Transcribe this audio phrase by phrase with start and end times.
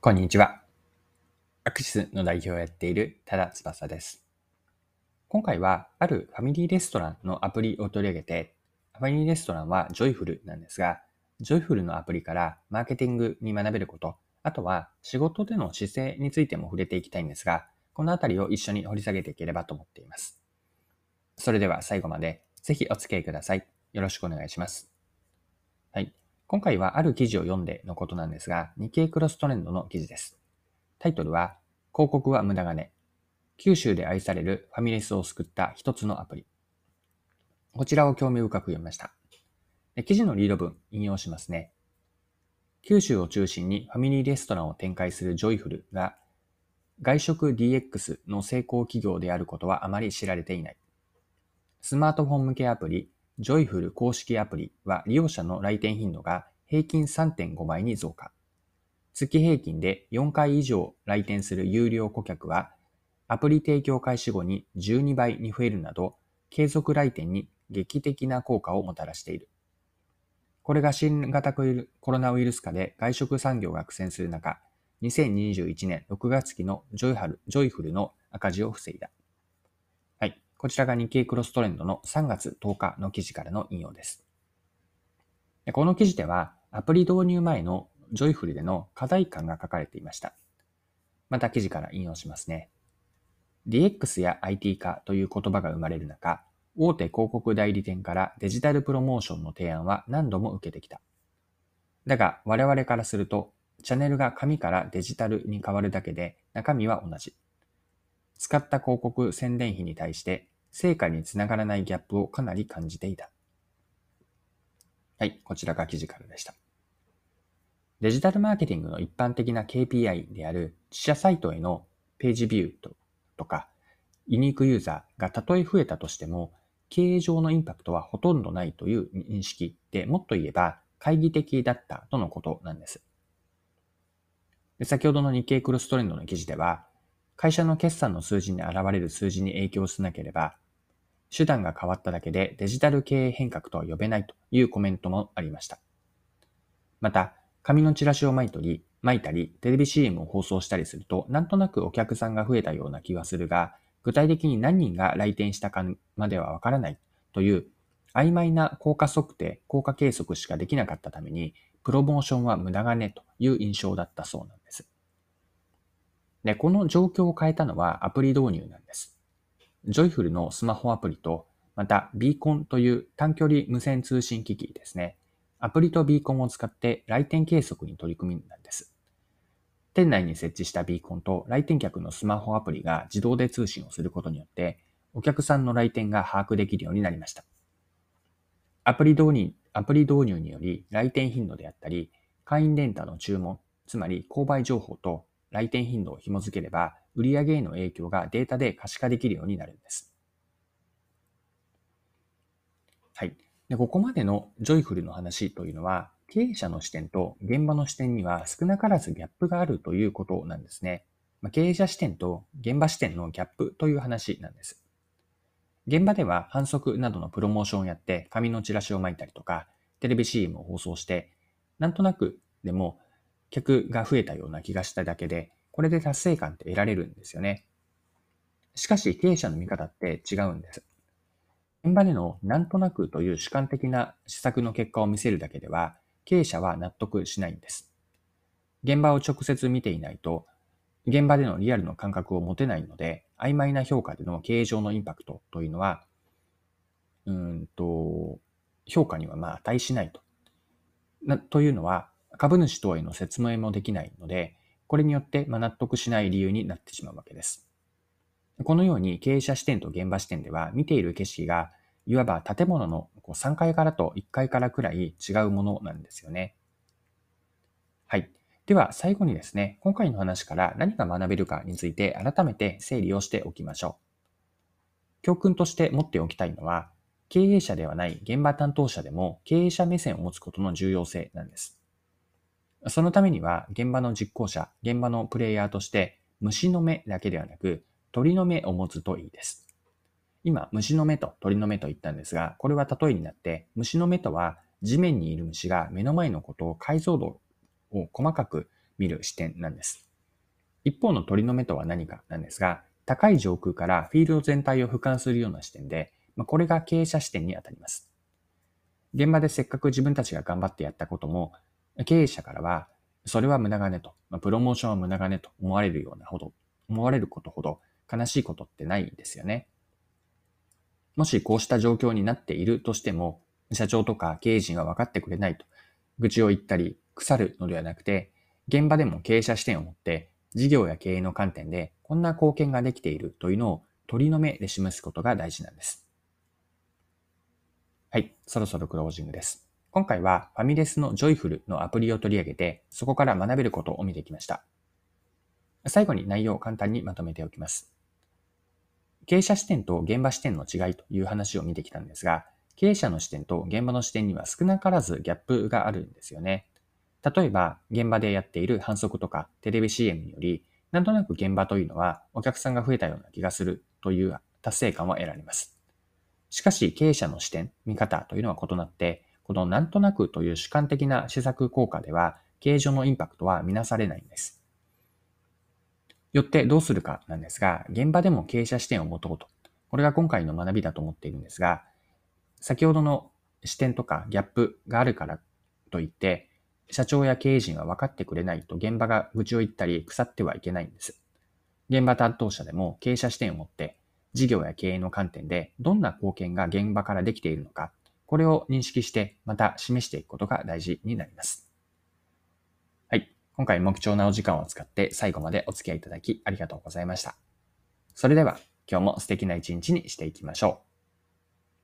[0.00, 0.62] こんにちは。
[1.64, 4.24] アクシスの代表をやっている多田翼です。
[5.26, 8.54] 今回はあるファミリーレストランのアプリを取り上げて、
[8.96, 11.00] ファミリーレストランはジョイフルなんですが、
[11.40, 14.14] ジョイフルのアプリからマーケティングに学べること、
[14.44, 20.40] あとは仕事での姿勢についても触れていきたいんですが、このあたりを一緒に掘り下げていければと思っています。
[21.36, 23.66] それでは最後までぜひお付き合いください。
[23.92, 24.92] よろしくお願いします。
[25.90, 26.12] はい。
[26.48, 30.38] 今回はある記事を読んでのことなんですが、日経クロストレンドの記事です。
[30.98, 31.58] タイトルは、
[31.94, 32.90] 広告は無駄金。
[33.58, 36.46] 九州で愛されるファミレスを救った一つのアプリ。
[37.72, 39.12] こちらを興味深く読みました。
[40.06, 41.70] 記事のリード文、引用しますね。
[42.80, 46.16] 九州を中心にファミリーレストランを展開するジョイフルが、
[47.02, 50.76] 外食 DX の成功企業であることはあまり知られていない。
[51.82, 53.10] スマートフォン向けアプリ、
[53.40, 58.32] ジョイフル公式アプリは利用者の来店頻度が平均3.5倍に増加。
[59.14, 62.72] 月平均で4回以上来店する優良顧客は、
[63.28, 66.16] アプリ提供開始後に12倍に増えるなど、
[66.50, 69.48] 継続来店に劇的な効果をもたらしている。
[70.64, 71.62] これが新型コ
[72.10, 74.58] ロナウイルス禍で外食産業が苦戦する中、
[75.02, 79.10] 2021年6月期のジョイフルの赤字を防いだ。
[80.58, 84.24] こちらが日経クロストレンドの3月10日の記事からの引用です。
[85.72, 90.34] この記事では、アプリ導入前のジョイフルでの課題感が書かれていました。
[91.30, 92.70] また記事から引用しますね。
[93.68, 96.42] DX や IT 化という言葉が生まれる中、
[96.76, 101.00] 大手広告代理店からデジタルプロモーションの提案は何度も受けてきた。
[102.04, 103.52] だが我々からすると、
[103.84, 107.36] チャンネルが紙からデジタルに変わるだけで中身は同じ。
[108.38, 113.30] 使った広告宣伝費に対して成果につながらないギャップをかなり感じていた。
[115.18, 116.54] はい、こちらが記事からでした。
[118.00, 121.86] デジタルマーケティングの一般的な KPI である自社サイトへの
[122.18, 122.92] ページビューと
[123.36, 123.68] とか、
[124.28, 126.52] ユニークユーザーがたとえ増えたとしても、
[126.90, 133.02] 経営上のインパクトはほとんどないという認識でもっと言えば懐疑的だったとのことなんです。
[134.78, 136.86] で先ほどの日経クロストレンドの記事では、
[137.38, 140.56] 会社の決算の数字に現れる数字に影響しなければ、
[141.30, 145.78] 手段が変わっただけでデジタル経営変革とは呼べないというコメントもありました。
[147.00, 155.84] また、紙のチラシを巻いたり、巻いたり、テレビ CM を放送したりすると、なんとなくお客さんが増えたような気がするが、具体的に何人が来店したか
[156.16, 156.98] まではわからない
[157.32, 157.66] という
[158.14, 161.54] 曖昧な効果測定、効果計測しかできなかったために、
[161.84, 164.88] プロモーションは無駄金という印象だったそうなんです。
[166.44, 169.18] で、この状況を変えたのはアプリ導入なんです。
[169.86, 175.16] ジョイフルのスマホアプリと、またビーコンという短距離無線通信機器ですね。
[175.60, 178.92] アプリとビーコンを使って来店計測に取り組みなんです。
[179.94, 184.78] 店内に設置したビーコンと来店客のスマホアプリが自動で通信をすることによって、
[185.14, 187.44] お客さんの来店が把握できるようになりました。
[188.84, 192.10] アプリ導入アプリ導入により来店頻度であったり、
[192.44, 200.14] 会員レンタの注文、つまり購買情報と来店頻度を紐付ければ、売上への影響がデータで可視化できるようになるんです。
[203.14, 203.36] はい。
[203.68, 211.04] で、ここまでのジョイフルの話というのは、経営者の視点と現場の視点には少なからずギャップがあるということなんですね。
[211.40, 214.82] まあ、経営者視点と現場視点のギャップという話なんです。
[215.86, 219.66] 現場では反則などのプロモーションをやって紙のチラシを巻いたりとか、
[220.00, 221.32] テレビ CM を放送して、
[221.78, 222.98] なんとなくでも
[223.50, 227.64] 客が増えたような気がしただけで、これで達成感って得られるんですよね。
[228.74, 230.84] しかし経営者の見方って違うんです。
[231.84, 237.90] 現場でのなんとなくという主観的な施策の結果を見せるだけでは、経営者は納得しないんです。
[238.84, 240.46] 現場を直接見ていないと、
[241.06, 246.04] 現場でのリアルの感覚を持てないので、曖昧な評価での経営上のインパクトというのは、
[247.24, 248.38] うんと、
[248.86, 250.20] 評価にはまあ値しないと。
[251.24, 254.56] なというのは、株主等への説明もできないので、
[254.86, 257.66] これによって納得しない理由になってしまうわけです。
[258.64, 261.70] このように経営者視点と現場視点では見ている景色が
[262.06, 266.56] いわば建物の3階からと1階からくらい違うものなんですよね。
[268.06, 268.30] はい。
[268.66, 275.22] では最後にですね、今回の話から何が学べるかについて改めて整理をしておきましょう。
[275.22, 276.90] 教訓として持っておきたいのは、
[277.28, 281.77] 経営者ではない現場担当者でも経営者目線を持つことの重要性なんです。
[282.88, 289.66] そのためには現場の実行者、現場のプレイヤーとして虫の目だけではなく鳥の目を持つといいです。
[290.44, 297.40] 今、虫の目と鳥の目と言ったんですが、これは例えになって、虫の目とは地面にいる虫が目の前のことを解像度
[297.90, 298.68] を細かく
[298.98, 300.08] 見る視点なんです。
[300.84, 306.12] 一方の鳥の目とは何かなんですが、高い上空からフィールド全体を俯瞰するような視点で、
[306.46, 308.08] これが経営者視点にあたります。
[309.14, 311.52] 現場でせっかく自分たちが頑張ってやったことも、
[312.04, 312.88] 経営者からは、
[313.24, 316.52] それは無駄金と、まあ、プロモーションは無駄金と思われるようなほど、
[316.88, 317.80] 思われることほど
[318.10, 319.66] 悲しいことってないんですよね。
[321.16, 323.42] もしこうした状況になっているとしても、
[323.72, 325.66] 社長とか経営陣は分かってくれないと、
[326.18, 328.32] 愚痴を言ったり腐るのではなくて、
[328.68, 336.06] 現場でも経営者視点を持って、事業や経営の観点でこんな貢献ができているというのを鳥の目で示すことが大事なんです。
[338.10, 339.67] はい、そろそろクロージングです。
[339.90, 344.62] 今回はファミレスのジョイフルのアプリを取り上げて、そこから学べることを見てきました。
[345.86, 347.90] 最後に内容を簡単にまとめておきます。
[349.26, 352.44] 経営者視点と現場視点の違いという話を見てきたんですが、
[352.76, 356.66] 経営者の視点と現場の視点には少なからずギャップがあるんですよね。
[357.22, 365.76] 例えば、現場でやっている反則とかテレビ CM により、なんとなく現場というのはお客さんが増えたような気がするという達成感は得られます。
[366.50, 374.60] しかし、経営者の視点、見方というのは異なって、このなんとなくという主観的な施策効果では、経営上のインパクトはみなされないんです。
[376.34, 379.48] よってどうするかなんですが、現場でも経営者視点を持とうと。
[379.88, 381.82] これが今回の学びだと思っているんですが、
[382.60, 383.30] 先ほどの
[383.64, 385.40] 視点とかギャップがあるから
[385.90, 386.50] といって、
[386.90, 391.18] 社長や経営陣は分かってくれないと現場が愚痴を言ったり腐ってはいけないんです。
[391.88, 393.96] 現場担当者でも経営者視点を持って、
[394.34, 397.92] 事業や経営の観点でどんな貢献が現場からできているのか、
[398.28, 401.66] これを認識してまた示していくことが大事になります。
[403.08, 407.36] はい今回も貴重なお時間を使って最後までお付き合いいただきありがとうございました。
[408.14, 410.87] それでは今日も素敵な一日にしていきましょう。